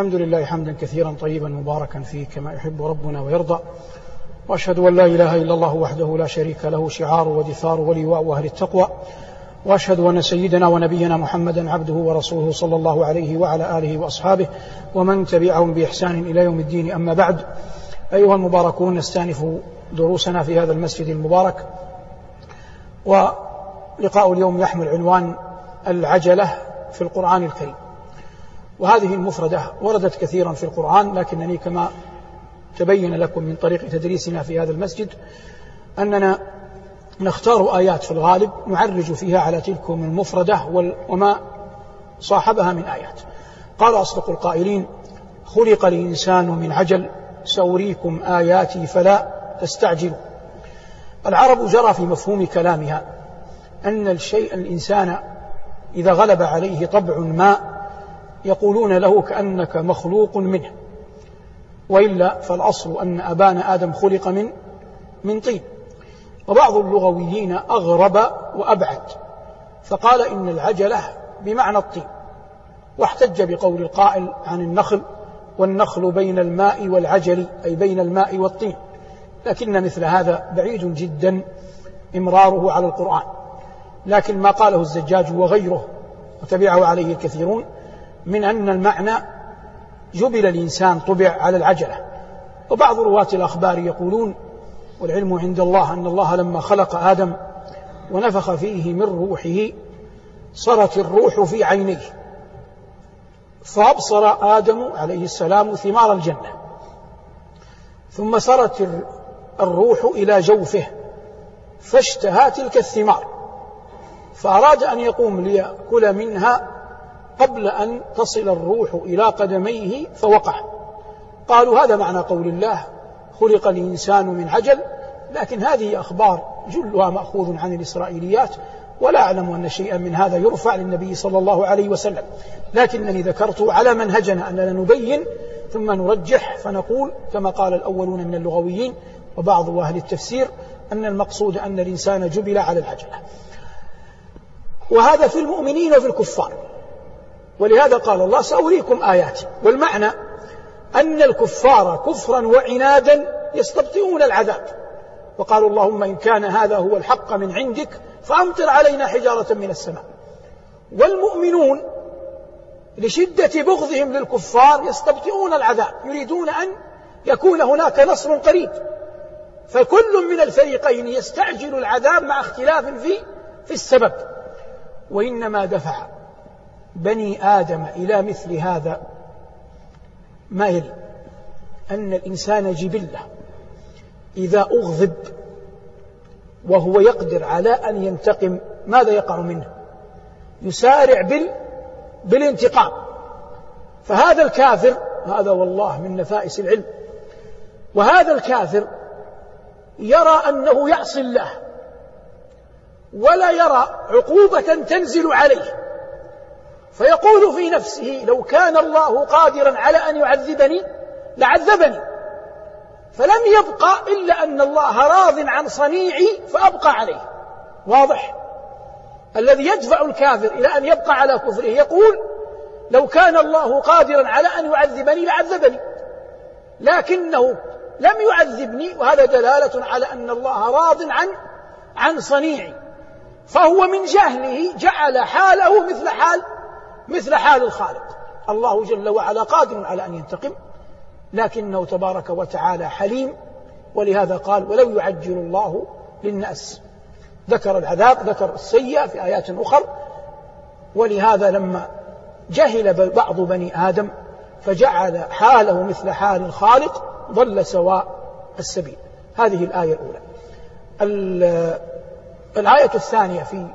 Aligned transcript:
الحمد 0.00 0.14
لله 0.14 0.44
حمدا 0.44 0.76
كثيرا 0.80 1.16
طيبا 1.20 1.48
مباركا 1.48 2.00
فيه 2.00 2.26
كما 2.26 2.52
يحب 2.52 2.82
ربنا 2.82 3.20
ويرضى. 3.20 3.58
وأشهد 4.48 4.78
أن 4.78 4.96
لا 4.96 5.04
إله 5.04 5.36
إلا 5.36 5.54
الله 5.54 5.74
وحده 5.74 6.16
لا 6.18 6.26
شريك 6.26 6.64
له 6.64 6.88
شعار 6.88 7.28
ودثار 7.28 7.80
ولواء 7.80 8.32
أهل 8.32 8.44
التقوى. 8.44 8.88
وأشهد 9.66 10.00
أن 10.00 10.22
سيدنا 10.22 10.68
ونبينا 10.68 11.16
محمدا 11.16 11.70
عبده 11.70 11.92
ورسوله 11.92 12.52
صلى 12.52 12.76
الله 12.76 13.06
عليه 13.06 13.36
وعلى 13.36 13.78
آله 13.78 13.98
وأصحابه 13.98 14.46
ومن 14.94 15.26
تبعهم 15.26 15.74
بإحسان 15.74 16.20
إلى 16.20 16.40
يوم 16.40 16.60
الدين. 16.60 16.92
أما 16.92 17.14
بعد 17.14 17.40
أيها 18.12 18.34
المباركون 18.34 18.94
نستأنف 18.94 19.46
دروسنا 19.92 20.42
في 20.42 20.60
هذا 20.60 20.72
المسجد 20.72 21.06
المبارك. 21.06 21.66
ولقاء 23.06 24.32
اليوم 24.32 24.60
يحمل 24.60 24.88
عنوان 24.88 25.34
العجلة 25.88 26.54
في 26.92 27.02
القرآن 27.02 27.44
الكريم. 27.44 27.74
وهذه 28.80 29.14
المفردة 29.14 29.60
وردت 29.82 30.14
كثيرا 30.14 30.52
في 30.52 30.64
القرآن 30.64 31.14
لكنني 31.14 31.56
كما 31.56 31.88
تبين 32.78 33.14
لكم 33.14 33.42
من 33.42 33.56
طريق 33.56 33.88
تدريسنا 33.88 34.42
في 34.42 34.60
هذا 34.60 34.70
المسجد 34.70 35.08
أننا 35.98 36.38
نختار 37.20 37.76
آيات 37.76 38.02
في 38.02 38.10
الغالب 38.10 38.50
نعرج 38.66 39.12
فيها 39.12 39.38
على 39.38 39.60
تلكم 39.60 40.04
المفردة 40.04 40.60
وما 41.08 41.40
صاحبها 42.20 42.72
من 42.72 42.84
آيات. 42.84 43.20
قال 43.78 43.94
أصدق 43.94 44.30
القائلين 44.30 44.86
خلق 45.44 45.84
الإنسان 45.84 46.48
من 46.48 46.72
عجل 46.72 47.10
سأريكم 47.44 48.20
آياتي 48.22 48.86
فلا 48.86 49.28
تستعجلوا. 49.60 50.16
العرب 51.26 51.66
جرى 51.66 51.94
في 51.94 52.02
مفهوم 52.02 52.46
كلامها 52.46 53.02
أن 53.84 54.08
الشيء 54.08 54.54
الإنسان 54.54 55.16
إذا 55.94 56.12
غلب 56.12 56.42
عليه 56.42 56.86
طبع 56.86 57.18
ما 57.18 57.79
يقولون 58.44 58.92
له 58.92 59.22
كأنك 59.22 59.76
مخلوق 59.76 60.36
منه. 60.36 60.70
وإلا 61.88 62.40
فالأصل 62.40 63.00
أن 63.02 63.20
أبانا 63.20 63.74
آدم 63.74 63.92
خلق 63.92 64.28
من 64.28 64.50
من 65.24 65.40
طين. 65.40 65.60
وبعض 66.48 66.76
اللغويين 66.76 67.52
أغرب 67.52 68.16
وأبعد 68.56 69.02
فقال 69.82 70.26
إن 70.26 70.48
العجلة 70.48 71.00
بمعنى 71.44 71.78
الطين. 71.78 72.04
واحتج 72.98 73.42
بقول 73.54 73.82
القائل 73.82 74.34
عن 74.46 74.60
النخل 74.60 75.02
والنخل 75.58 76.12
بين 76.12 76.38
الماء 76.38 76.88
والعجل 76.88 77.46
أي 77.64 77.74
بين 77.74 78.00
الماء 78.00 78.36
والطين. 78.36 78.76
لكن 79.46 79.84
مثل 79.84 80.04
هذا 80.04 80.52
بعيد 80.56 80.94
جدا 80.94 81.40
إمراره 82.16 82.72
على 82.72 82.86
القرآن. 82.86 83.22
لكن 84.06 84.38
ما 84.38 84.50
قاله 84.50 84.80
الزجاج 84.80 85.36
وغيره 85.36 85.84
وتبعه 86.42 86.84
عليه 86.84 87.12
الكثيرون 87.12 87.64
من 88.26 88.44
أن 88.44 88.68
المعنى 88.68 89.12
جبل 90.14 90.46
الإنسان 90.46 91.00
طبع 91.00 91.36
على 91.40 91.56
العجلة. 91.56 92.04
وبعض 92.70 93.00
رواة 93.00 93.26
الأخبار 93.32 93.78
يقولون 93.78 94.34
والعلم 95.00 95.34
عند 95.34 95.60
الله 95.60 95.92
أن 95.92 96.06
الله 96.06 96.36
لما 96.36 96.60
خلق 96.60 96.94
آدم 96.94 97.32
ونفخ 98.12 98.54
فيه 98.54 98.92
من 98.92 99.02
روحه 99.02 99.74
صرت 100.54 100.98
الروح 100.98 101.40
في 101.40 101.64
عينيه. 101.64 102.00
فأبصر 103.64 104.56
آدم 104.58 104.92
عليه 104.92 105.24
السلام 105.24 105.74
ثمار 105.74 106.12
الجنة. 106.12 106.52
ثم 108.10 108.38
صرت 108.38 108.88
الروح 109.60 110.04
إلى 110.04 110.40
جوفه 110.40 110.86
فاشتهى 111.80 112.50
تلك 112.50 112.76
الثمار. 112.76 113.26
فأراد 114.34 114.82
أن 114.82 115.00
يقوم 115.00 115.40
ليأكل 115.40 116.12
منها 116.12 116.79
قبل 117.40 117.66
أن 117.66 118.00
تصل 118.16 118.48
الروح 118.48 118.94
إلى 118.94 119.22
قدميه 119.22 120.06
فوقع. 120.14 120.54
قالوا 121.48 121.84
هذا 121.84 121.96
معنى 121.96 122.18
قول 122.18 122.48
الله 122.48 122.84
خلق 123.40 123.68
الإنسان 123.68 124.26
من 124.26 124.48
عجل 124.48 124.78
لكن 125.34 125.62
هذه 125.62 126.00
أخبار 126.00 126.42
جلها 126.68 127.10
مأخوذ 127.10 127.56
عن 127.56 127.74
الإسرائيليات 127.74 128.50
ولا 129.00 129.20
أعلم 129.20 129.52
أن 129.54 129.68
شيئا 129.68 129.98
من 129.98 130.14
هذا 130.14 130.36
يرفع 130.36 130.74
للنبي 130.74 131.14
صلى 131.14 131.38
الله 131.38 131.66
عليه 131.66 131.88
وسلم. 131.88 132.22
لكنني 132.74 133.22
ذكرت 133.22 133.62
على 133.62 133.94
منهجنا 133.94 134.48
أننا 134.48 134.72
نبين 134.72 135.24
ثم 135.72 135.92
نرجح 135.92 136.56
فنقول 136.56 137.12
كما 137.32 137.50
قال 137.50 137.74
الأولون 137.74 138.24
من 138.24 138.34
اللغويين 138.34 138.94
وبعض 139.36 139.78
أهل 139.78 139.96
التفسير 139.96 140.48
أن 140.92 141.04
المقصود 141.04 141.58
أن 141.58 141.80
الإنسان 141.80 142.28
جبل 142.28 142.58
على 142.58 142.78
العجلة. 142.78 143.20
وهذا 144.90 145.28
في 145.28 145.38
المؤمنين 145.38 145.92
وفي 145.92 146.06
الكفار. 146.06 146.52
ولهذا 147.60 147.96
قال 147.96 148.20
الله 148.20 148.42
سأريكم 148.42 149.02
آياتي. 149.02 149.46
والمعنى 149.62 150.10
أن 150.94 151.22
الكفار 151.22 152.04
كفرا 152.06 152.46
وعنادا 152.46 153.50
يستبطئون 153.54 154.22
العذاب. 154.22 154.64
وقالوا 155.38 155.70
اللهم 155.70 156.02
إن 156.02 156.16
كان 156.16 156.44
هذا 156.44 156.76
هو 156.76 156.96
الحق 156.96 157.32
من 157.32 157.52
عندك 157.52 157.88
فأمطر 158.22 158.68
علينا 158.68 159.06
حجارة 159.06 159.54
من 159.54 159.70
السماء. 159.70 160.04
والمؤمنون 160.98 161.82
لشدة 162.98 163.62
بغضهم 163.62 164.12
للكفار 164.12 164.82
يستبطئون 164.84 165.52
العذاب 165.52 165.94
يريدون 166.04 166.48
أن 166.48 166.68
يكون 167.26 167.60
هناك 167.60 168.00
نصر 168.00 168.36
قريب. 168.36 168.70
فكل 169.68 170.28
من 170.30 170.40
الفريقين 170.40 171.08
يستعجل 171.08 171.74
العذاب 171.74 172.22
مع 172.22 172.40
اختلاف 172.40 172.84
في 172.84 173.18
في 173.66 173.74
السبب. 173.74 174.12
وإنما 175.10 175.64
دفع 175.64 176.06
بني 176.96 177.44
آدم 177.44 177.86
إلى 177.96 178.22
مثل 178.22 178.52
هذا 178.52 179.00
ما 180.50 180.68
يلي؟ 180.68 180.92
أن 181.90 182.12
الإنسان 182.12 182.74
جبلة 182.74 183.18
إذا 184.36 184.60
أغضب 184.60 185.12
وهو 186.68 187.00
يقدر 187.00 187.44
على 187.44 187.70
أن 187.70 188.04
ينتقم 188.04 188.58
ماذا 188.86 189.10
يقع 189.10 189.36
منه؟ 189.36 189.66
يسارع 190.62 191.22
بال 191.22 191.50
بالانتقام. 192.24 192.92
فهذا 194.04 194.42
الكافر 194.42 194.96
هذا 195.26 195.50
والله 195.50 196.00
من 196.00 196.16
نفائس 196.16 196.60
العلم 196.60 196.84
وهذا 197.94 198.32
الكافر 198.32 198.88
يرى 199.98 200.42
أنه 200.48 200.88
يعصي 200.88 201.20
الله 201.20 201.50
ولا 203.12 203.50
يرى 203.50 203.88
عقوبة 204.08 204.84
تنزل 204.88 205.32
عليه. 205.32 205.89
فيقول 206.92 207.52
في 207.54 207.70
نفسه 207.70 208.24
لو 208.26 208.42
كان 208.42 208.76
الله 208.76 209.24
قادرا 209.24 209.78
على 209.78 209.98
أن 209.98 210.16
يعذبني 210.16 210.82
لعذبني. 211.36 212.00
فلم 213.12 213.40
يبقى 213.58 214.12
إلا 214.12 214.44
أن 214.44 214.60
الله 214.60 215.06
راض 215.06 215.38
عن 215.38 215.68
صنيعي 215.68 216.40
فأبقى 216.52 216.90
عليه. 216.90 217.30
واضح؟ 217.86 218.34
الذي 219.36 219.66
يدفع 219.66 220.00
الكافر 220.00 220.46
إلى 220.46 220.68
أن 220.68 220.84
يبقى 220.84 221.12
على 221.12 221.38
كفره 221.38 221.64
يقول 221.64 222.18
لو 222.90 223.06
كان 223.06 223.36
الله 223.36 223.80
قادرا 223.80 224.28
على 224.28 224.48
أن 224.48 224.72
يعذبني 224.72 225.24
لعذبني. 225.24 225.80
لكنه 226.80 227.56
لم 228.00 228.16
يعذبني 228.30 228.94
وهذا 228.94 229.24
دلالة 229.24 229.84
على 229.84 230.06
أن 230.12 230.30
الله 230.30 230.70
راض 230.70 231.02
عن 231.02 231.28
عن 231.96 232.20
صنيعي. 232.20 232.74
فهو 233.46 233.80
من 233.80 234.04
جهله 234.04 234.72
جعل 234.76 235.18
حاله 235.18 235.86
مثل 235.86 236.08
حال 236.08 236.42
مثل 237.10 237.34
حال 237.34 237.62
الخالق. 237.62 238.16
الله 238.48 238.84
جل 238.84 239.08
وعلا 239.08 239.42
قادر 239.42 239.86
على 239.86 240.06
أن 240.06 240.14
ينتقم 240.14 240.52
لكنه 241.32 241.84
تبارك 241.84 242.30
وتعالى 242.30 242.88
حليم 242.88 243.36
ولهذا 243.94 244.36
قال 244.36 244.70
ولو 244.70 244.90
يعجل 244.90 245.32
الله 245.32 245.86
للناس 246.24 246.80
ذكر 247.50 247.78
العذاب 247.78 248.28
ذكر 248.28 248.54
السيئة 248.54 249.06
في 249.06 249.24
آيات 249.24 249.50
أخر. 249.50 249.84
ولهذا 250.94 251.50
لما 251.50 251.88
جهل 252.50 253.10
بعض 253.10 253.40
بني 253.40 253.88
آدم 253.88 254.08
فجعل 254.62 255.24
حاله 255.30 255.82
مثل 255.82 256.10
حال 256.10 256.44
الخالق 256.44 257.04
ضل 257.32 257.66
سواء 257.66 258.06
السبيل. 258.58 258.96
هذه 259.36 259.64
الآية 259.64 259.94
الأولى. 259.94 260.20
الآية 262.56 262.90
الثانية 262.94 263.42
في 263.42 263.66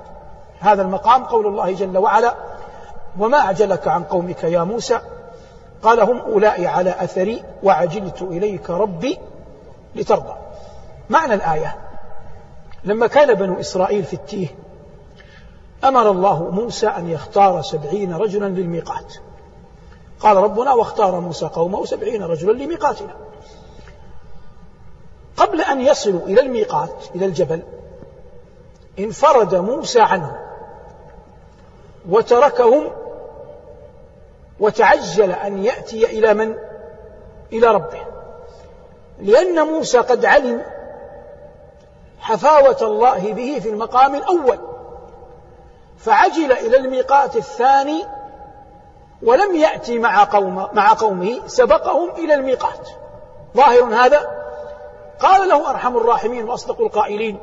هذا 0.59 0.81
المقام 0.81 1.23
قول 1.23 1.47
الله 1.47 1.73
جل 1.73 1.97
وعلا 1.97 2.33
وما 3.19 3.37
أعجلك 3.37 3.87
عن 3.87 4.03
قومك 4.03 4.43
يا 4.43 4.63
موسى؟ 4.63 4.99
قال 5.83 5.99
هم 5.99 6.17
أولئي 6.19 6.67
على 6.67 6.89
أثري 6.89 7.43
وعجلت 7.63 8.21
إليك 8.21 8.69
ربي 8.69 9.19
لترضى. 9.95 10.33
معنى 11.09 11.33
الآية 11.33 11.75
لما 12.83 13.07
كان 13.07 13.33
بنو 13.33 13.59
إسرائيل 13.59 14.03
في 14.03 14.13
التيه 14.13 14.47
أمر 15.83 16.11
الله 16.11 16.49
موسى 16.51 16.87
أن 16.87 17.09
يختار 17.09 17.61
سبعين 17.61 18.13
رجلا 18.13 18.45
للميقات. 18.45 19.13
قال 20.19 20.37
ربنا 20.37 20.73
واختار 20.73 21.19
موسى 21.19 21.45
قومه 21.45 21.85
سبعين 21.85 22.23
رجلا 22.23 22.51
لميقاتنا. 22.51 23.15
قبل 25.37 25.61
أن 25.61 25.81
يصلوا 25.81 26.21
إلى 26.21 26.41
الميقات 26.41 27.03
إلى 27.15 27.25
الجبل 27.25 27.63
انفرد 28.99 29.55
موسى 29.55 30.01
عنهم 30.01 30.35
وتركهم 32.09 32.91
وتعجل 34.59 35.31
أن 35.31 35.63
يأتي 35.63 36.05
إلى 36.05 36.33
من؟ 36.33 36.55
إلى 37.53 37.67
ربه. 37.67 38.05
لأن 39.19 39.67
موسى 39.67 39.97
قد 39.97 40.25
علم 40.25 40.65
حفاوة 42.19 42.77
الله 42.81 43.33
به 43.33 43.59
في 43.59 43.69
المقام 43.69 44.15
الأول 44.15 44.59
فعجل 45.97 46.51
إلى 46.51 46.77
الميقات 46.77 47.35
الثاني 47.35 48.05
ولم 49.23 49.55
يأتي 49.55 49.99
مع 49.99 50.23
قوم 50.23 50.67
مع 50.73 50.93
قومه 50.93 51.47
سبقهم 51.47 52.09
إلى 52.09 52.33
الميقات. 52.33 52.89
ظاهر 53.55 53.83
هذا؟ 53.83 54.35
قال 55.19 55.49
له 55.49 55.69
أرحم 55.69 55.97
الراحمين 55.97 56.49
وأصدق 56.49 56.81
القائلين 56.81 57.39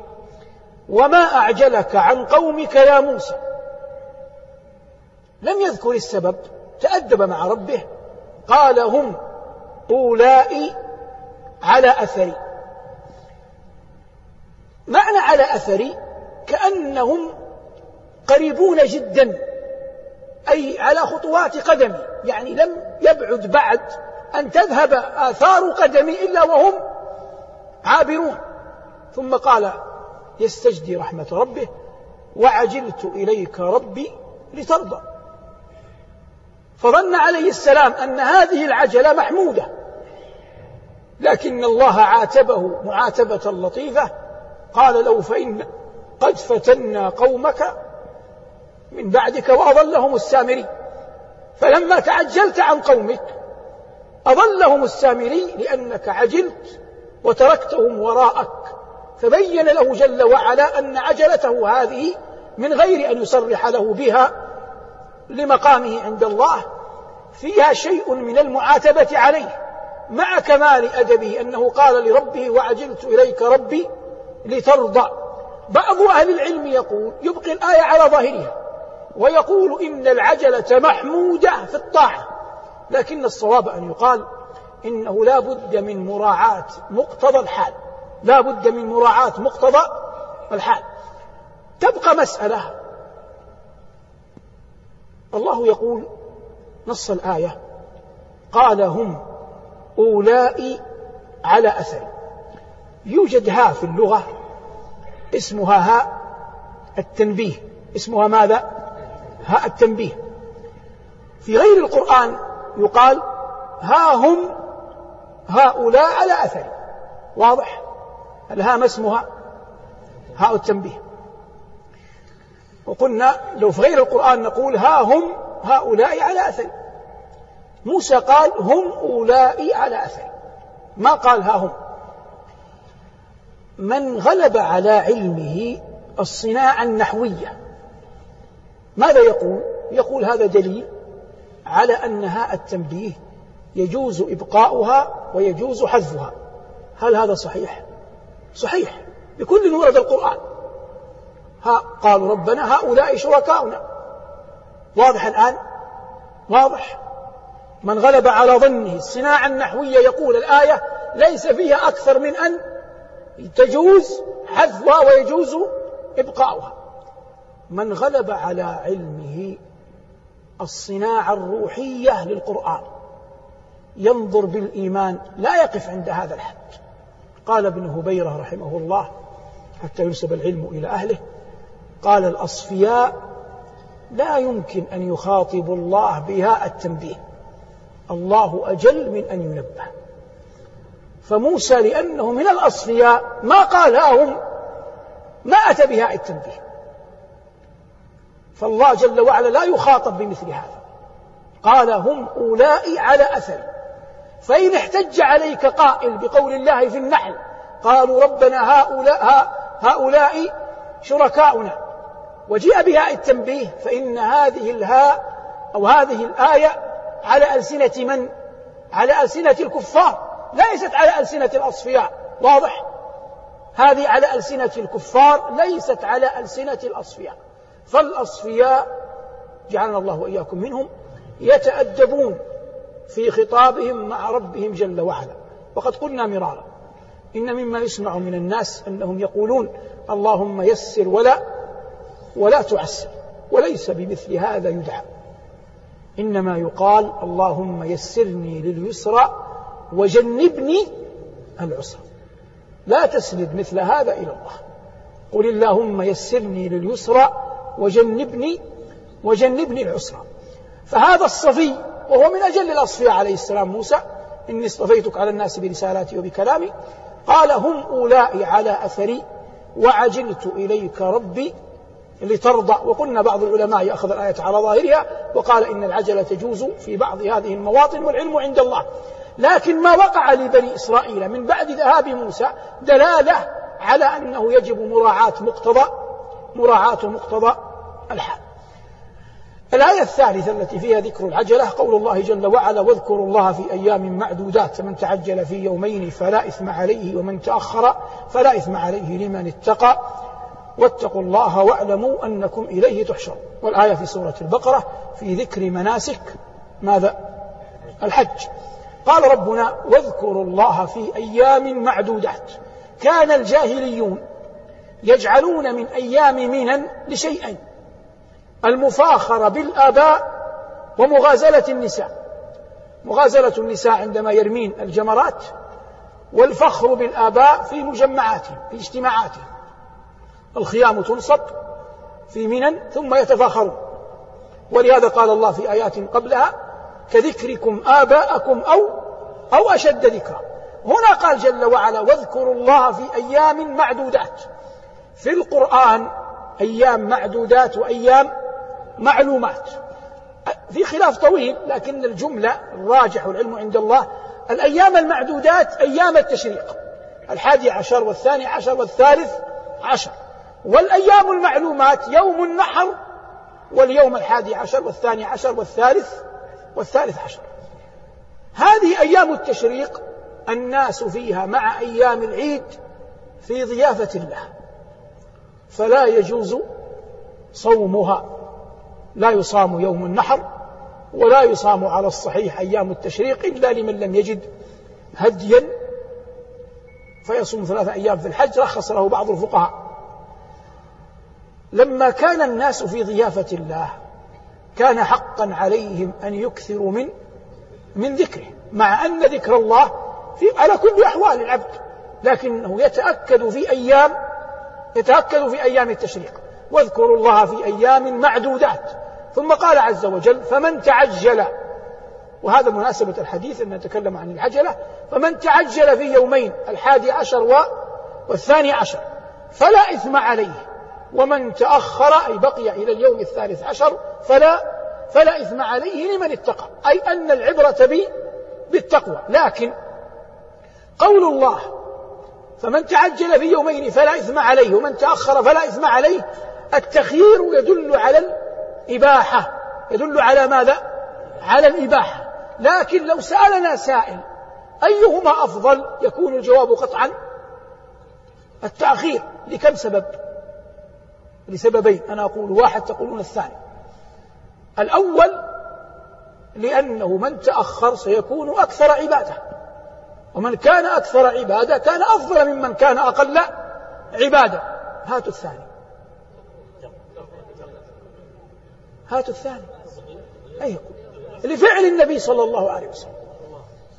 وما 0.89 1.17
أعجلك 1.17 1.95
عن 1.95 2.25
قومك 2.25 2.75
يا 2.75 2.99
موسى؟ 2.99 3.35
لم 5.41 5.61
يذكر 5.61 5.91
السبب 5.91 6.35
تأدب 6.79 7.21
مع 7.21 7.47
ربه. 7.47 7.83
قال 8.47 8.79
هم 8.79 9.15
أولئي 9.91 10.75
على 11.63 11.89
أثري. 11.89 12.33
معنى 14.87 15.17
على 15.17 15.43
أثري 15.43 15.97
كأنهم 16.47 17.33
قريبون 18.27 18.77
جدا 18.77 19.37
أي 20.49 20.79
على 20.79 20.99
خطوات 20.99 21.69
قدمي. 21.69 21.99
يعني 22.23 22.49
لم 22.53 22.97
يبعد 23.01 23.51
بعد 23.51 23.81
أن 24.35 24.51
تذهب 24.51 24.93
آثار 25.17 25.71
قدمي 25.71 26.25
إلا 26.25 26.43
وهم 26.43 26.73
عابرون. 27.85 28.37
ثم 29.15 29.35
قال 29.35 29.71
يستجدي 30.39 30.95
رحمة 30.95 31.27
ربه 31.31 31.67
وعجلت 32.35 33.05
إليك 33.05 33.59
ربي 33.59 34.11
لترضى. 34.53 35.12
فظن 36.77 37.15
عليه 37.15 37.49
السلام 37.49 37.93
أن 37.93 38.19
هذه 38.19 38.65
العجلة 38.65 39.13
محمودة. 39.13 39.67
لكن 41.19 41.63
الله 41.63 42.01
عاتبه 42.01 42.83
معاتبة 42.83 43.51
لطيفة 43.51 44.09
قال 44.73 45.05
له 45.05 45.21
فإن 45.21 45.65
قد 46.19 46.37
فتنا 46.37 47.09
قومك 47.09 47.73
من 48.91 49.09
بعدك 49.09 49.49
وأضلهم 49.49 50.15
السامري. 50.15 50.65
فلما 51.57 51.99
تعجلت 51.99 52.59
عن 52.59 52.81
قومك 52.81 53.35
أضلهم 54.27 54.83
السامري 54.83 55.55
لأنك 55.57 56.09
عجلت 56.09 56.79
وتركتهم 57.23 57.99
وراءك. 57.99 58.49
فبين 59.21 59.65
له 59.65 59.93
جل 59.93 60.23
وعلا 60.23 60.79
أن 60.79 60.97
عجلته 60.97 61.69
هذه 61.69 62.15
من 62.57 62.73
غير 62.73 63.11
أن 63.11 63.21
يصرح 63.21 63.67
له 63.67 63.93
بها 63.93 64.42
لمقامه 65.29 66.01
عند 66.03 66.23
الله 66.23 66.65
فيها 67.33 67.73
شيء 67.73 68.13
من 68.13 68.37
المعاتبة 68.37 69.07
عليه. 69.13 69.59
مع 70.09 70.39
كمال 70.39 70.93
أدبه 70.95 71.41
أنه 71.41 71.69
قال 71.69 72.09
لربه 72.09 72.49
وعجلت 72.49 73.03
إليك 73.03 73.41
ربي 73.41 73.89
لترضى 74.45 75.09
بعض 75.69 76.01
أهل 76.01 76.29
العلم 76.29 76.67
يقول 76.67 77.13
يبقي 77.21 77.53
الآية 77.53 77.81
على 77.81 78.09
ظاهرها 78.09 78.55
ويقول 79.17 79.81
إن 79.81 80.07
العجلة 80.07 80.79
محمودة 80.79 81.65
في 81.65 81.75
الطاعة 81.75 82.27
لكن 82.91 83.25
الصواب 83.25 83.69
أن 83.69 83.89
يقال 83.89 84.25
إنه 84.85 85.25
لا 85.25 85.39
بد 85.39 85.75
من 85.75 86.05
مراعاة 86.05 86.65
مقتضى 86.89 87.39
الحال. 87.39 87.73
لا 88.23 88.41
بد 88.41 88.67
من 88.67 88.85
مراعاة 88.85 89.33
مقتضى 89.37 89.81
الحال. 90.51 90.83
تبقى 91.79 92.15
مسألة 92.15 92.82
الله 95.33 95.67
يقول 95.67 96.03
نص 96.87 97.11
الآية 97.11 97.57
قال 98.51 98.81
هم 98.81 99.25
أولئي 99.97 100.79
على 101.43 101.79
أثر. 101.79 102.07
يوجد 103.05 103.49
ها 103.49 103.71
في 103.71 103.83
اللغة 103.83 104.23
اسمها 105.35 105.77
هاء 105.77 106.21
التنبيه. 106.97 107.53
اسمها 107.95 108.27
ماذا؟ 108.27 108.71
هاء 109.45 109.65
التنبيه. 109.65 110.17
في 111.41 111.57
غير 111.57 111.85
القرآن 111.85 112.37
يقال 112.77 113.21
ها 113.81 114.15
هم 114.15 114.37
هؤلاء 115.47 116.15
على 116.21 116.33
أثر. 116.45 116.65
واضح؟ 117.37 117.81
الهاء 118.51 118.77
ما 118.77 118.85
اسمها؟ 118.85 119.25
هاء 120.37 120.55
التنبيه. 120.55 121.01
وقلنا 122.85 123.35
لو 123.57 123.71
في 123.71 123.81
غير 123.81 123.97
القرآن 123.97 124.41
نقول 124.41 124.75
ها 124.77 125.01
هم 125.01 125.33
هؤلاء 125.63 126.23
على 126.23 126.49
أثر. 126.49 126.67
موسى 127.85 128.15
قال 128.15 128.51
هم 128.59 128.91
أولئي 128.91 129.73
على 129.73 130.05
أثر. 130.05 130.31
ما 130.97 131.11
قال 131.11 131.41
ها 131.41 131.57
هم؟ 131.57 131.71
من 133.77 134.19
غلب 134.19 134.57
على 134.57 134.91
علمه 134.91 135.81
الصناعة 136.19 136.83
النحوية. 136.83 137.59
ماذا 138.97 139.19
يقول؟ 139.19 139.61
يقول 139.91 140.25
هذا 140.25 140.45
دليل 140.45 140.87
على 141.65 141.93
أن 141.93 142.23
هاء 142.23 142.53
التنبيه 142.53 143.11
يجوز 143.75 144.21
إبقاؤها 144.21 145.31
ويجوز 145.33 145.85
حذفها. 145.85 146.31
هل 146.99 147.15
هذا 147.15 147.33
صحيح؟ 147.33 147.83
صحيح. 148.55 149.01
بكل 149.39 149.73
ورد 149.73 149.97
القرآن. 149.97 150.37
ها 151.63 151.77
قالوا 151.77 152.31
ربنا 152.31 152.75
هؤلاء 152.75 153.17
شركاؤنا. 153.17 153.81
واضح 154.95 155.25
الآن؟ 155.25 155.57
واضح. 156.49 156.99
من 157.83 157.99
غلب 157.99 158.27
على 158.27 158.51
ظنه 158.51 158.95
الصناعة 158.95 159.47
النحوية 159.47 159.97
يقول 159.97 160.35
الآية 160.35 160.83
ليس 161.15 161.47
فيها 161.47 161.87
أكثر 161.87 162.19
من 162.19 162.35
أن 162.35 162.59
تجوز 163.55 164.21
حذفها 164.47 164.99
ويجوز 164.99 165.55
إبقاؤها. 166.17 166.73
من 167.69 167.93
غلب 167.93 168.31
على 168.31 168.61
علمه 168.61 169.57
الصناعة 170.61 171.33
الروحية 171.33 172.25
للقرآن. 172.25 172.81
ينظر 173.97 174.45
بالإيمان 174.45 175.19
لا 175.37 175.63
يقف 175.63 175.89
عند 175.89 176.09
هذا 176.09 176.35
الحد. 176.35 176.55
قال 177.45 177.65
ابن 177.65 177.89
هبيرة 177.89 178.37
رحمه 178.41 178.77
الله 178.77 179.11
حتى 179.83 180.03
ينسب 180.03 180.33
العلم 180.33 180.69
إلى 180.71 180.87
أهله 180.87 181.17
قال 182.03 182.25
الأصفياء 182.25 183.13
لا 184.11 184.37
يمكن 184.37 184.83
أن 184.93 185.13
يخاطبوا 185.13 185.75
الله 185.75 186.19
بها 186.19 186.65
التنبيه. 186.65 187.15
الله 188.11 188.63
أجل 188.65 189.11
من 189.11 189.23
أن 189.29 189.41
ينبه. 189.41 189.83
فموسى 191.29 191.75
لأنه 191.75 192.31
من 192.31 192.47
الأصفياء 192.47 193.23
ما 193.43 193.63
قال 193.63 193.95
ها 193.95 194.23
هم 194.23 194.37
ما 195.45 195.57
أتى 195.57 195.87
بها 195.87 196.13
التنبيه. 196.13 196.63
فالله 198.55 198.93
جل 198.93 199.21
وعلا 199.21 199.47
لا 199.47 199.63
يخاطب 199.63 200.17
بمثل 200.17 200.45
هذا. 200.45 200.79
قال 201.63 201.91
هم 201.91 202.27
أولئي 202.37 202.99
على 202.99 203.37
أثر. 203.37 203.59
فإن 204.41 204.75
احتج 204.75 205.21
عليك 205.21 205.65
قائل 205.65 206.17
بقول 206.17 206.53
الله 206.53 206.89
في 206.89 206.97
النحل 206.97 207.35
قالوا 207.83 208.23
ربنا 208.23 208.81
هؤلاء 208.81 209.51
هؤلاء 209.81 210.33
شركاؤنا. 211.01 211.82
وجيء 212.49 212.81
بها 212.81 213.11
التنبيه 213.11 213.67
فإن 213.83 214.17
هذه 214.17 214.71
الهاء 214.71 215.33
أو 215.75 215.87
هذه 215.87 216.25
الآية 216.25 216.69
على 217.23 217.55
ألسنة 217.55 217.91
من؟ 217.97 218.29
على 218.93 219.21
ألسنة 219.21 219.55
الكفار 219.59 220.33
ليست 220.53 220.95
على 220.95 221.19
ألسنة 221.19 221.49
الأصفياء 221.53 222.11
واضح؟ 222.41 222.85
هذه 223.75 224.07
على 224.07 224.33
ألسنة 224.33 224.71
الكفار 224.77 225.55
ليست 225.55 226.03
على 226.03 226.39
ألسنة 226.39 226.79
الأصفياء 226.83 227.35
فالأصفياء 227.85 228.87
جعلنا 229.69 229.97
الله 229.97 230.19
وإياكم 230.19 230.57
منهم 230.57 230.89
يتأدبون 231.39 232.37
في 233.07 233.31
خطابهم 233.31 234.09
مع 234.09 234.29
ربهم 234.29 234.71
جل 234.71 235.01
وعلا 235.01 235.35
وقد 235.75 235.95
قلنا 235.95 236.27
مرارا 236.27 236.65
إن 237.35 237.53
مما 237.53 237.79
يسمع 237.79 238.17
من 238.17 238.33
الناس 238.33 238.83
أنهم 238.87 239.19
يقولون 239.19 239.69
اللهم 240.09 240.61
يسر 240.61 241.07
ولا 241.07 241.52
ولا 242.35 242.61
تعسر 242.61 243.07
وليس 243.51 243.91
بمثل 243.91 244.33
هذا 244.33 244.69
يدعى. 244.69 245.01
إنما 246.19 246.57
يقال 246.57 247.13
اللهم 247.23 247.83
يسرني 247.83 248.59
لليسرى 248.59 249.45
وجنبني 249.93 250.87
العسرى. 251.61 252.01
لا 252.87 253.05
تسند 253.05 253.49
مثل 253.55 253.79
هذا 253.79 254.13
إلى 254.13 254.21
الله. 254.21 254.55
قل 255.31 255.49
اللهم 255.49 256.01
يسرني 256.01 256.69
لليسرى 256.69 257.33
وجنبني 257.77 258.59
وجنبني 259.23 259.81
العسرى. 259.81 260.21
فهذا 260.85 261.25
الصفي 261.25 261.73
وهو 262.09 262.33
من 262.33 262.43
أجل 262.43 262.71
الأصفياء 262.71 263.11
عليه 263.11 263.33
السلام 263.33 263.67
موسى 263.67 263.95
إني 264.49 264.65
اصطفيتك 264.65 265.17
على 265.17 265.29
الناس 265.29 265.59
برسالاتي 265.59 266.17
وبكلامي 266.17 266.71
قال 267.27 267.51
هم 267.51 267.81
أولئي 267.81 268.43
على 268.43 268.85
أثري 268.85 269.23
وعجلت 269.77 270.45
إليك 270.55 271.01
ربي 271.01 271.53
لترضى 272.23 272.73
وقلنا 272.85 273.21
بعض 273.21 273.43
العلماء 273.43 273.85
يأخذ 273.85 274.11
الآية 274.11 274.35
على 274.39 274.57
ظاهرها 274.57 275.05
وقال 275.35 275.63
إن 275.63 275.83
العجلة 275.83 276.21
تجوز 276.21 276.63
في 276.63 276.97
بعض 276.97 277.21
هذه 277.21 277.53
المواطن 277.53 278.03
والعلم 278.03 278.37
عند 278.37 278.59
الله. 278.59 278.85
لكن 279.37 279.81
ما 279.81 279.95
وقع 279.95 280.33
لبني 280.33 280.75
إسرائيل 280.75 281.29
من 281.29 281.45
بعد 281.45 281.71
ذهاب 281.71 282.07
موسى 282.07 282.47
دلالة 282.81 283.47
على 283.79 284.05
أنه 284.05 284.53
يجب 284.53 284.81
مراعاة 284.81 285.33
مقتضى 285.41 285.85
مراعاة 286.55 287.05
مقتضى 287.05 287.55
الحال. 288.11 288.39
الآية 289.73 290.01
الثالثة 290.01 290.51
التي 290.51 290.79
فيها 290.79 290.99
ذكر 290.99 291.25
العجلة 291.25 291.69
قول 291.77 291.95
الله 291.95 292.21
جل 292.21 292.47
وعلا 292.47 292.81
واذكروا 292.81 293.27
الله 293.27 293.51
في 293.51 293.71
أيام 293.71 294.17
معدودات 294.17 294.75
فمن 294.75 294.95
تعجل 294.95 295.45
في 295.45 295.55
يومين 295.55 296.09
فلا 296.09 296.47
إثم 296.47 296.69
عليه 296.69 297.17
ومن 297.17 297.41
تأخر 297.41 297.95
فلا 298.29 298.57
إثم 298.57 298.75
عليه 298.75 299.27
لمن 299.27 299.47
اتقى 299.47 299.99
واتقوا 300.77 301.21
الله 301.21 301.63
واعلموا 301.63 302.25
أنكم 302.25 302.63
إليه 302.63 303.05
تحشرون. 303.05 303.37
والآية 303.61 303.93
في 303.93 304.05
سورة 304.05 304.35
البقرة 304.41 304.83
في 305.19 305.35
ذكر 305.35 305.61
مناسك 305.61 306.21
ماذا؟ 306.81 307.17
الحج. 308.03 308.47
قال 309.05 309.31
ربنا 309.31 309.75
واذكروا 309.85 310.43
الله 310.43 310.85
في 310.85 311.15
أيام 311.15 311.83
معدودات. 311.83 312.51
كان 313.01 313.31
الجاهليون 313.31 314.25
يجعلون 315.03 315.75
من 315.75 315.87
أيام 315.87 316.35
منن 316.35 316.85
لشيئين. 317.07 317.57
المفاخرة 318.65 319.47
بالآباء 319.47 320.33
ومغازلة 320.97 321.63
النساء. 321.69 322.23
مغازلة 323.05 323.53
النساء 323.57 323.93
عندما 323.93 324.31
يرمين 324.31 324.73
الجمرات 324.79 325.43
والفخر 326.33 326.93
بالآباء 326.93 327.63
في 327.63 327.83
مجمعاتهم 327.83 328.57
في 328.69 328.75
اجتماعاتهم. 328.75 329.52
الخيام 330.57 331.01
تنصب 331.01 331.39
في 332.29 332.47
منن 332.47 332.79
ثم 332.93 333.15
يتفاخرون 333.15 333.77
ولهذا 334.71 335.07
قال 335.07 335.29
الله 335.29 335.51
في 335.51 335.71
آيات 335.71 335.97
قبلها 336.13 336.53
كذكركم 337.11 337.83
آباءكم 337.87 338.59
أو 338.59 338.89
أو 339.53 339.69
أشد 339.69 340.05
ذكرا 340.05 340.41
هنا 340.85 341.13
قال 341.13 341.39
جل 341.39 341.65
وعلا 341.65 341.99
واذكروا 341.99 342.53
الله 342.53 342.91
في 342.91 343.15
أيام 343.15 343.75
معدودات. 343.75 344.41
في 345.15 345.29
القرآن 345.29 346.09
أيام 346.61 347.01
معدودات 347.01 347.77
وأيام 347.77 348.31
معلومات. 348.97 349.69
في 350.71 350.83
خلاف 350.83 351.17
طويل 351.17 351.57
لكن 351.67 352.05
الجملة 352.05 352.59
الراجح 352.73 353.27
والعلم 353.27 353.55
عند 353.55 353.77
الله 353.77 354.07
الأيام 354.51 354.97
المعدودات 354.97 355.75
أيام 355.75 356.17
التشريق. 356.17 356.75
الحادي 357.29 357.71
عشر 357.71 358.03
والثاني 358.03 358.45
عشر 358.45 358.73
والثالث 358.73 359.31
عشر. 359.81 360.11
والأيام 360.65 361.31
المعلومات 361.31 362.07
يوم 362.07 362.43
النحر 362.43 362.95
واليوم 363.71 364.15
الحادي 364.15 364.55
عشر 364.55 364.83
والثاني 364.83 365.23
عشر 365.25 365.59
والثالث 365.59 366.13
والثالث 366.75 367.19
عشر. 367.19 367.39
هذه 368.53 369.01
أيام 369.01 369.33
التشريق 369.33 370.01
الناس 370.49 371.03
فيها 371.03 371.45
مع 371.45 371.79
أيام 371.79 372.23
العيد 372.23 372.63
في 373.41 373.63
ضيافة 373.63 374.19
الله. 374.19 374.49
فلا 375.69 376.05
يجوز 376.05 376.57
صومها. 377.53 378.25
لا 379.15 379.29
يصام 379.29 379.79
يوم 379.79 380.05
النحر 380.05 380.49
ولا 381.13 381.41
يصام 381.41 381.85
على 381.85 382.07
الصحيح 382.07 382.59
أيام 382.59 382.91
التشريق 382.91 383.45
إلا 383.45 383.73
لمن 383.73 383.99
لم 383.99 384.15
يجد 384.15 384.39
هديا. 385.17 385.63
فيصوم 387.25 387.63
ثلاثة 387.63 387.93
أيام 387.93 388.17
في 388.17 388.27
الحج 388.27 388.59
رخص 388.59 388.91
له 388.91 389.09
بعض 389.09 389.29
الفقهاء. 389.29 389.82
لما 391.73 392.09
كان 392.09 392.41
الناس 392.41 392.83
في 392.83 393.03
ضيافة 393.03 393.45
الله 393.51 393.89
كان 394.77 395.03
حقا 395.03 395.53
عليهم 395.53 396.13
أن 396.23 396.33
يكثروا 396.33 396.91
من 396.91 397.09
من 397.95 398.15
ذكره 398.15 398.47
مع 398.71 399.05
أن 399.05 399.23
ذكر 399.23 399.55
الله 399.55 399.91
في 400.39 400.45
على 400.57 400.77
كل 400.77 401.03
أحوال 401.03 401.41
العبد 401.41 401.81
لكنه 402.23 402.81
يتأكد 402.81 403.49
في 403.49 403.69
أيام 403.69 404.11
يتأكد 404.95 405.47
في 405.47 405.63
أيام 405.63 405.89
التشريق. 405.89 406.33
واذكروا 406.71 407.17
الله 407.17 407.45
في 407.45 407.65
أيام 407.65 408.19
معدودات. 408.19 408.91
ثم 409.35 409.53
قال 409.53 409.77
عز 409.77 410.05
وجل 410.05 410.43
فمن 410.43 410.81
تعجل 410.81 411.43
وهذا 412.43 412.69
مناسبة 412.69 413.13
الحديث 413.17 413.61
أن 413.61 413.69
نتكلم 413.69 414.17
عن 414.17 414.31
العجلة. 414.31 414.75
فمن 415.11 415.39
تعجل 415.39 415.97
في 415.97 416.13
يومين 416.13 416.51
الحادي 416.67 417.11
عشر 417.11 417.65
والثاني 418.29 418.71
عشر 418.71 418.99
فلا 419.51 419.93
إثم 419.93 420.15
عليه. 420.15 420.72
ومن 421.15 421.53
تأخر 421.53 422.13
أي 422.27 422.37
بقي 422.37 422.69
إلى 422.69 422.91
اليوم 422.91 423.19
الثالث 423.19 423.63
عشر 423.63 423.97
فلا 424.23 424.73
فلا 425.13 425.41
إثم 425.41 425.61
عليه 425.61 426.17
لمن 426.17 426.31
اتقى. 426.31 426.69
أي 426.87 426.99
أن 426.99 427.31
العبرة 427.31 427.85
بي 427.85 428.07
بالتقوى. 428.71 429.19
لكن 429.29 429.73
قول 430.99 431.23
الله 431.23 431.59
فمن 432.61 432.85
تعجل 432.85 433.39
في 433.39 433.51
يومين 433.51 433.89
فلا 433.89 434.15
إثم 434.15 434.39
عليه 434.39 434.75
ومن 434.75 434.97
تأخر 434.97 435.43
فلا 435.43 435.63
إثم 435.63 435.85
عليه 435.85 436.25
التخيير 436.73 437.53
يدل 437.53 437.95
على 437.95 438.17
الإباحة. 438.87 439.59
يدل 439.91 440.19
على 440.19 440.47
ماذا؟ 440.47 440.77
على 441.41 441.67
الإباحة. 441.67 442.33
لكن 442.59 443.07
لو 443.07 443.21
سألنا 443.21 443.75
سائل 443.75 444.19
أيهما 444.83 445.43
أفضل؟ 445.43 445.85
يكون 446.01 446.33
الجواب 446.33 446.71
قطعا 446.71 447.11
التأخير. 448.63 449.21
لكم 449.47 449.75
سبب؟ 449.75 450.05
لسببين. 451.53 452.01
أنا 452.09 452.25
أقول 452.25 452.51
واحد 452.51 452.81
تقولون 452.81 453.19
الثاني. 453.19 453.57
الأول 454.79 455.31
لأنه 456.55 457.07
من 457.07 457.39
تأخر 457.39 457.95
سيكون 457.95 458.59
أكثر 458.59 458.91
عبادة. 458.91 459.37
ومن 460.35 460.55
كان 460.55 460.85
أكثر 460.85 461.25
عبادة 461.25 461.77
كان 461.77 462.01
أفضل 462.01 462.53
ممن 462.53 462.73
كان 462.73 462.97
أقل 462.97 463.39
عبادة. 464.13 464.61
هاتوا 465.05 465.27
الثاني. 465.27 465.63
هاتوا 469.09 469.33
الثاني. 469.33 469.65
أي 470.61 470.79
لفعل 471.43 471.85
النبي 471.85 472.19
صلى 472.19 472.43
الله 472.43 472.71
عليه 472.71 472.87
وسلم. 472.87 473.13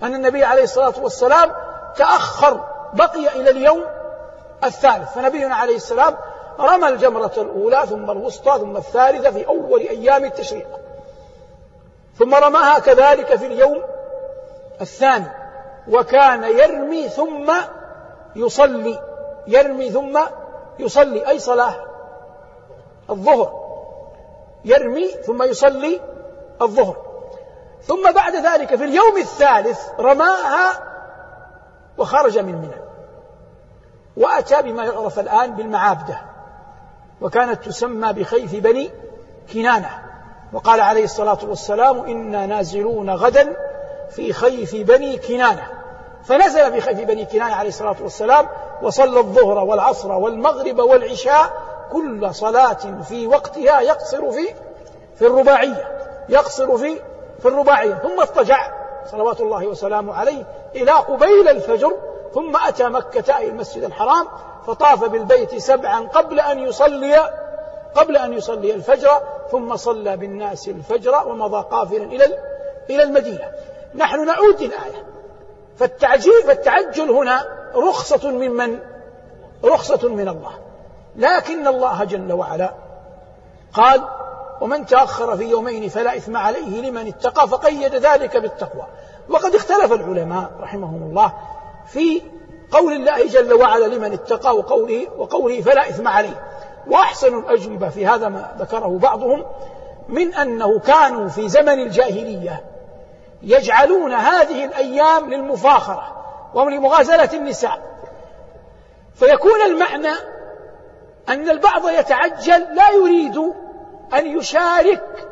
أن 0.03 0.15
النبي 0.15 0.45
عليه 0.45 0.63
الصلاة 0.63 0.95
والسلام 1.03 1.53
تأخر 1.97 2.65
بقي 2.93 3.41
إلى 3.41 3.51
اليوم 3.51 3.85
الثالث. 4.65 5.13
فنبينا 5.15 5.55
عليه 5.55 5.77
السلام 5.77 6.17
رمى 6.61 6.89
الجمرة 6.89 7.33
الأولى 7.37 7.83
ثم 7.89 8.11
الوسطى 8.11 8.59
ثم 8.59 8.77
الثالثة 8.77 9.31
في 9.31 9.47
أول 9.47 9.81
أيام 9.81 10.25
التشريق. 10.25 10.69
ثم 12.19 12.35
رماها 12.35 12.79
كذلك 12.79 13.37
في 13.37 13.47
اليوم 13.47 13.83
الثاني. 14.81 15.31
وكان 15.89 16.43
يرمي 16.43 17.09
ثم 17.09 17.53
يصلي 18.37 19.01
يرمي 19.47 19.91
ثم 19.91 20.21
يصلي 20.79 21.29
أي 21.29 21.39
صلاة؟ 21.39 21.75
الظهر. 23.11 23.65
يرمي 24.65 25.09
ثم 25.09 25.43
يصلي 25.43 26.01
الظهر. 26.63 26.97
ثم 27.83 28.13
بعد 28.13 28.37
ذلك 28.37 28.75
في 28.75 28.85
اليوم 28.85 29.17
الثالث 29.17 29.89
رماها 30.01 30.81
وخرج 31.99 32.39
من 32.39 32.55
منى. 32.55 32.85
وأتى 34.17 34.63
بما 34.63 34.85
يعرف 34.85 35.19
الآن 35.19 35.57
بالمعابدة. 35.57 36.34
وكانت 37.21 37.65
تسمى 37.65 38.13
بخيف 38.13 38.55
بني 38.55 38.91
كنانة. 39.53 39.91
وقال 40.53 40.81
عليه 40.81 41.05
الصلاة 41.05 41.39
والسلام 41.43 41.99
إنا 42.01 42.47
نازلون 42.47 43.11
غدا 43.11 43.57
في 44.11 44.33
خيف 44.33 44.77
بني 44.77 45.19
كنانة. 45.19 45.69
فنزل 46.25 46.73
في 46.73 46.81
خيف 46.81 47.01
بني 47.01 47.25
كنانة 47.25 47.55
عليه 47.55 47.69
الصلاة 47.69 47.97
والسلام 48.03 48.49
وصلى 48.83 49.21
الظهر 49.21 49.59
والعصر 49.59 50.13
والمغرب 50.13 50.79
والعشاء 50.79 51.53
كل 51.93 52.35
صلاة 52.35 53.03
في 53.09 53.27
وقتها 53.27 53.81
يقصر 53.81 54.31
في 54.31 54.55
في 55.19 55.27
الرباعية 55.27 55.89
يقصر 56.29 56.79
في 56.79 57.01
في 57.39 57.49
الرباعية. 57.49 57.95
ثم 57.95 58.21
اضطجع 58.21 58.73
صلوات 59.11 59.41
الله 59.41 59.67
وسلامه 59.67 60.15
عليه 60.15 60.45
إلى 60.75 60.91
قبيل 60.91 61.49
الفجر 61.49 61.93
ثم 62.35 62.57
أتى 62.57 62.89
مكة 62.89 63.37
أي 63.37 63.49
المسجد 63.49 63.85
الحرام 63.85 64.29
فطاف 64.67 65.05
بالبيت 65.05 65.55
سبعا 65.55 66.01
قبل 66.01 66.41
أن 66.41 66.59
يصلي 66.59 67.31
قبل 67.95 68.17
أن 68.17 68.33
يصلي 68.33 68.75
الفجر 68.75 69.23
ثم 69.51 69.77
صلى 69.77 70.17
بالناس 70.17 70.69
الفجر 70.69 71.29
ومضى 71.29 71.67
قافلا 71.71 72.05
إلى 72.05 72.25
إلى 72.91 73.03
المدينة. 73.03 73.53
نحن 73.95 74.27
نعود 74.27 74.61
الآية 74.61 75.07
فالتعجيل 75.77 76.43
فالتعجل 76.47 77.11
هنا 77.11 77.45
رخصة 77.75 78.31
ممن 78.31 78.79
رخصة 79.65 80.09
من 80.09 80.29
الله. 80.29 80.53
لكن 81.17 81.67
الله 81.67 82.05
جل 82.05 82.33
وعلا 82.33 82.75
قال 83.73 84.05
ومن 84.61 84.87
تأخر 84.87 85.37
في 85.37 85.45
يومين 85.45 85.89
فلا 85.89 86.17
إثم 86.17 86.37
عليه 86.37 86.91
لمن 86.91 87.07
اتقى 87.07 87.49
فقيد 87.49 87.95
ذلك 87.95 88.37
بالتقوى. 88.37 88.87
وقد 89.29 89.55
اختلف 89.55 89.93
العلماء 89.93 90.51
رحمهم 90.61 91.03
الله 91.11 91.33
في 91.87 92.23
قول 92.71 92.93
الله 92.93 93.27
جل 93.27 93.55
وعلا 93.55 93.87
لمن 93.87 94.13
اتقى 94.13 94.57
وقوله 94.57 95.07
وقوله 95.19 95.61
فلا 95.61 95.89
إثم 95.89 96.09
عليه. 96.09 96.45
وأحسن 96.87 97.39
الأجوبة 97.39 97.89
في 97.89 98.07
هذا 98.07 98.29
ما 98.29 98.57
ذكره 98.59 98.99
بعضهم 98.99 99.45
من 100.09 100.35
أنه 100.35 100.79
كانوا 100.79 101.29
في 101.29 101.49
زمن 101.49 101.81
الجاهلية 101.81 102.65
يجعلون 103.43 104.13
هذه 104.13 104.65
الأيام 104.65 105.31
للمفاخرة 105.31 106.25
ولمغازلة 106.55 107.31
النساء. 107.35 107.83
فيكون 109.15 109.61
المعنى 109.67 110.13
أن 111.29 111.51
البعض 111.51 111.89
يتعجل 111.89 112.67
لا 112.75 112.91
يريد 112.91 113.37
أن 114.15 114.39
يشارك 114.39 115.29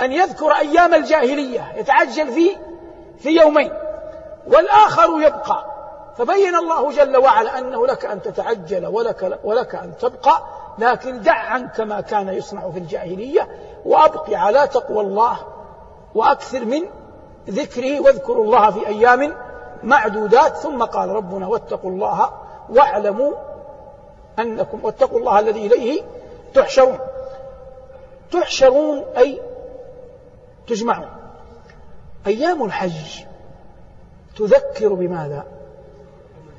أن 0.00 0.12
يذكر 0.12 0.52
أيام 0.52 0.94
الجاهلية 0.94 1.72
يتعجل 1.76 2.32
في 2.32 2.56
في 3.18 3.28
يومين. 3.28 3.70
والآخر 4.50 5.20
يبقى. 5.20 5.64
فبين 6.16 6.56
الله 6.56 6.92
جل 6.92 7.16
وعلا 7.16 7.58
أنه 7.58 7.86
لك 7.86 8.04
أن 8.04 8.22
تتعجل 8.22 8.86
ولك, 8.86 9.38
ولك 9.44 9.74
أن 9.74 9.92
تبقى 10.00 10.42
لكن 10.78 11.20
دع 11.20 11.34
عنك 11.34 11.80
ما 11.80 12.00
كان 12.00 12.28
يصنع 12.28 12.70
في 12.70 12.78
الجاهلية 12.78 13.48
وأبق 13.84 14.30
على 14.30 14.66
تقوى 14.66 15.00
الله 15.00 15.38
وأكثر 16.14 16.64
من 16.64 16.82
ذكره 17.50 18.00
واذكروا 18.00 18.44
الله 18.44 18.70
في 18.70 18.86
أيام 18.86 19.36
معدودات. 19.82 20.56
ثم 20.56 20.84
قال 20.84 21.08
ربنا 21.08 21.46
واتقوا 21.46 21.90
الله 21.90 22.30
واعلموا 22.70 23.32
أنكم 24.38 24.84
واتقوا 24.84 25.18
الله 25.18 25.38
الذي 25.38 25.66
إليه 25.66 26.02
تحشرون. 26.54 26.98
تحشرون 28.32 29.04
أي 29.16 29.42
تجمعون. 30.66 31.10
أيام 32.26 32.64
الحج. 32.64 33.29
تذكر 34.36 34.94
بماذا؟ 34.94 35.44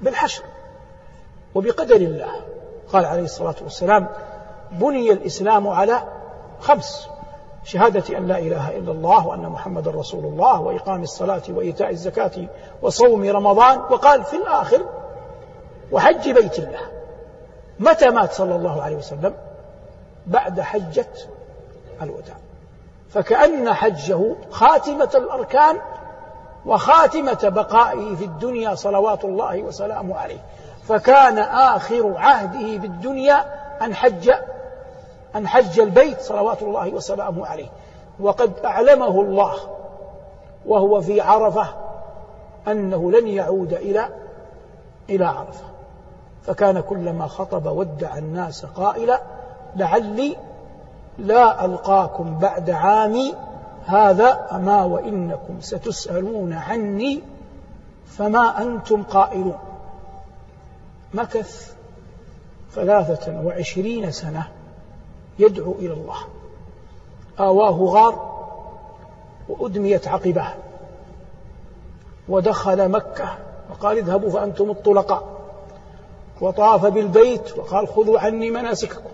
بالحشر 0.01 0.44
وبقدر 1.56 1.96
الله. 1.96 2.32
قال 2.94 3.06
عليه 3.06 3.24
الصلاة 3.24 3.56
والسلام 3.62 4.08
بني 4.72 5.12
الإسلام 5.12 5.68
على 5.68 6.04
خمس 6.60 7.08
شهادة 7.63 8.18
أن 8.18 8.28
لا 8.28 8.40
إله 8.40 8.78
إلا 8.78 8.92
الله 8.92 9.28
وأن 9.28 9.42
محمد 9.42 9.88
رسول 9.88 10.25
الله 10.25 10.62
وإقام 10.62 11.04
الصلاة 11.04 11.42
وإيتاء 11.50 11.90
الزكاة 11.90 12.32
وصوم 12.82 13.30
رمضان 13.30 13.80
وقال 13.80 14.24
في 14.24 14.36
الآخر 14.36 14.86
وحج 15.92 16.32
بيت 16.32 16.60
الله. 16.60 16.92
متى 17.80 18.10
مات 18.10 18.34
صلى 18.34 18.56
الله 18.56 18.82
عليه 18.82 18.96
وسلم؟ 18.96 19.34
بعد 20.28 20.62
حجة 20.62 21.08
الوداع. 22.01 22.36
فكأن 23.10 23.74
حجه 23.74 24.36
خاتمة 24.51 25.10
الأركان 25.16 25.78
وخاتمة 26.65 27.39
بقائه 27.44 28.15
في 28.15 28.25
الدنيا 28.25 28.75
صلوات 28.75 29.25
الله 29.25 29.62
وسلامه 29.62 30.18
عليه. 30.18 30.39
فكان 30.88 31.38
آخر 31.39 32.13
عهده 32.18 32.77
بالدنيا 32.77 33.46
أن 33.82 33.96
حج 33.96 34.32
أن 35.36 35.48
حج 35.48 35.80
البيت 35.80 36.22
صلوات 36.22 36.62
الله 36.62 36.89
وسلامه 36.89 37.48
عليه. 37.48 37.70
وقد 38.20 38.53
أعلمه 38.65 39.22
الله 39.22 39.53
وهو 40.65 41.01
في 41.01 41.22
عرفة 41.22 41.68
أنه 42.68 43.12
لن 43.12 43.27
يعود 43.27 43.74
إلى 43.74 44.10
إلى 45.10 45.25
عرفة. 45.25 45.65
فكان 46.44 46.80
كلما 46.80 47.27
خطب 47.27 47.65
ودع 47.65 48.18
الناس 48.18 48.65
قائلا 48.65 49.22
لعلي 49.75 50.38
لا 51.18 51.65
ألقاكم 51.65 52.38
بعد 52.38 52.70
عامي 52.70 53.36
هذا 53.86 54.48
أما 54.52 54.84
وإنكم 54.84 55.62
ستسألون 55.62 56.54
عني 56.54 57.22
فما 58.08 58.62
أنتم 58.62 59.04
قائلون. 59.04 59.60
مكث 61.14 61.74
ثلاثة 62.76 63.42
وعشرين 63.42 64.12
سنة 64.12 64.48
يدعو 65.40 65.72
إلى 65.72 65.94
الله. 65.94 66.18
آواه 67.40 67.72
غار 67.72 68.32
وأدميت 69.50 70.08
عقبه. 70.08 70.48
ودخل 72.30 72.90
مكة 72.90 73.38
وقال 73.72 73.98
اذهبوا 73.98 74.30
فأنتم 74.30 74.72
الطلقاء. 74.72 75.24
وطاف 76.41 76.86
بالبيت 76.86 77.58
وقال 77.58 77.88
خذوا 77.88 78.20
عني 78.20 78.52
مناسككم. 78.52 79.10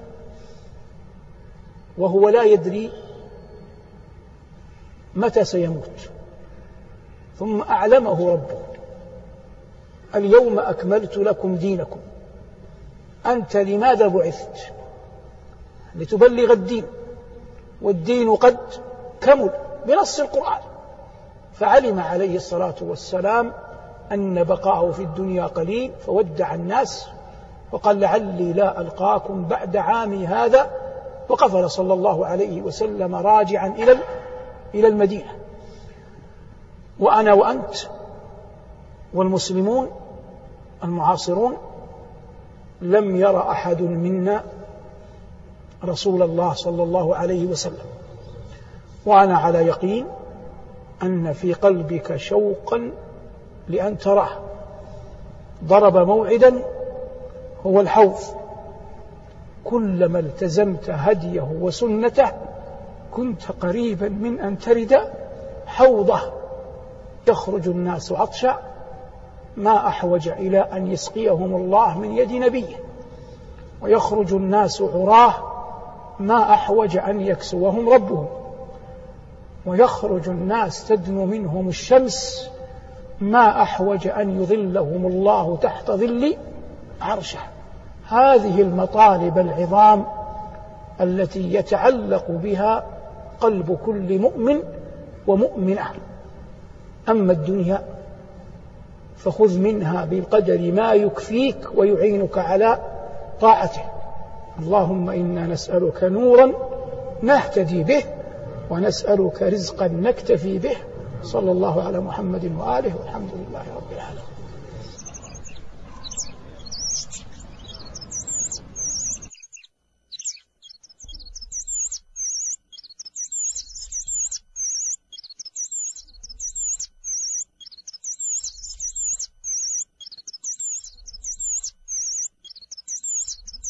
وهو 1.98 2.30
لا 2.30 2.44
يدري 2.44 2.92
متى 5.18 5.44
سيموت؟ 5.44 6.10
ثم 7.40 7.62
أعلمه 7.62 8.32
ربه. 8.32 8.60
اليوم 10.16 10.60
أكملت 10.60 11.18
لكم 11.18 11.56
دينكم. 11.56 12.00
أنت 13.26 13.58
لماذا 13.58 14.08
بعثت؟ 14.08 14.74
لتبلغ 15.96 16.54
الدين. 16.54 16.84
والدين 17.82 18.36
قد 18.36 18.58
كمل 19.22 19.50
بنص 19.86 20.20
القرآن. 20.20 20.62
فعلم 21.54 22.00
عليه 22.00 22.36
الصلاة 22.36 22.76
والسلام 22.82 23.54
أن 24.12 24.44
بقاءه 24.44 24.92
في 24.92 25.04
الدنيا 25.04 25.46
قليل 25.46 25.92
فودع 26.06 26.54
الناس 26.54 27.08
وقال 27.72 28.00
لعلي 28.00 28.54
لا 28.54 28.82
ألقاكم 28.82 29.46
بعد 29.46 29.78
عامي 29.78 30.28
هذا. 30.28 30.72
وقفل 31.30 31.70
صلى 31.70 31.94
الله 31.94 32.26
عليه 32.26 32.62
وسلم 32.62 33.16
راجعا 33.16 33.68
إلى 33.68 33.98
إلى 34.76 34.88
المدينة. 34.88 35.36
وأنا 37.00 37.34
وأنت 37.34 37.76
والمسلمون 39.14 39.90
المعاصرون 40.84 41.58
لم 42.82 43.16
ير 43.16 43.52
أحد 43.52 43.82
منا 43.82 44.44
رسول 45.86 46.22
الله 46.22 46.54
صلى 46.54 46.84
الله 46.84 47.16
عليه 47.16 47.46
وسلم. 47.46 47.86
وأنا 49.06 49.38
على 49.38 49.58
يقين 49.58 50.08
أن 51.04 51.34
في 51.34 51.54
قلبك 51.54 52.16
شوقا 52.16 52.92
لأن 53.68 53.98
تراه. 53.98 54.30
ضرب 55.64 55.98
موعدا 55.98 56.64
هو 57.66 57.82
الحوض. 57.82 58.20
كلما 59.66 60.20
التزمت 60.20 60.90
هديه 60.90 61.58
وسنته 61.62 62.32
كنت 63.18 63.52
قريبا 63.62 64.10
من 64.10 64.40
أن 64.40 64.60
ترد 64.60 65.00
حوضه. 65.66 66.20
يخرج 67.28 67.68
الناس 67.68 68.12
عطشا. 68.12 68.60
ما 69.58 69.88
أحوج 69.88 70.28
إلى 70.28 70.60
أن 70.60 70.92
يسقيهم 70.92 71.56
الله 71.56 71.98
من 71.98 72.18
يد 72.18 72.32
نبيه. 72.32 72.76
ويخرج 73.82 74.34
الناس 74.34 74.82
عراه. 74.82 75.34
ما 76.20 76.54
أحوج 76.54 76.98
أن 76.98 77.22
يكسوهم 77.22 77.90
ربهم. 77.90 78.28
ويخرج 79.66 80.30
الناس 80.30 80.88
تدنو 80.88 81.26
منهم 81.26 81.68
الشمس. 81.68 82.50
ما 83.22 83.62
أحوج 83.62 84.08
أن 84.08 84.42
يظلهم 84.42 85.06
الله 85.06 85.58
تحت 85.62 85.92
ظل 85.92 86.38
عرشه. 87.02 87.40
هذه 88.10 88.62
المطالب 88.62 89.38
العظام 89.38 90.06
التي 91.02 91.54
يتعلق 91.54 92.26
بها 92.30 92.97
قلب 93.42 93.78
كل 93.86 94.20
مؤمن 94.20 94.60
ومؤمنة. 95.28 95.86
أما 97.10 97.32
الدنيا 97.32 97.86
فخذ 99.18 99.60
منها 99.60 100.08
بقدر 100.12 100.72
ما 100.72 100.94
يكفيك 100.94 101.58
ويعينك 101.76 102.38
على 102.38 102.80
طاعته. 103.42 103.82
اللهم 104.60 105.10
إنا 105.10 105.48
نسألك 105.48 106.04
نورا 106.04 106.52
نهتدي 107.22 107.84
به 107.84 108.04
ونسألك 108.70 109.44
رزقا 109.44 109.88
نكتفي 109.88 110.60
به. 110.60 110.76
صلى 111.24 111.52
الله 111.52 111.84
على 111.84 112.00
محمد 112.00 112.46
وآله 112.46 112.94
والحمد 113.00 113.30
لله 113.34 113.64
رب 113.76 113.92
العالمين. 113.92 114.37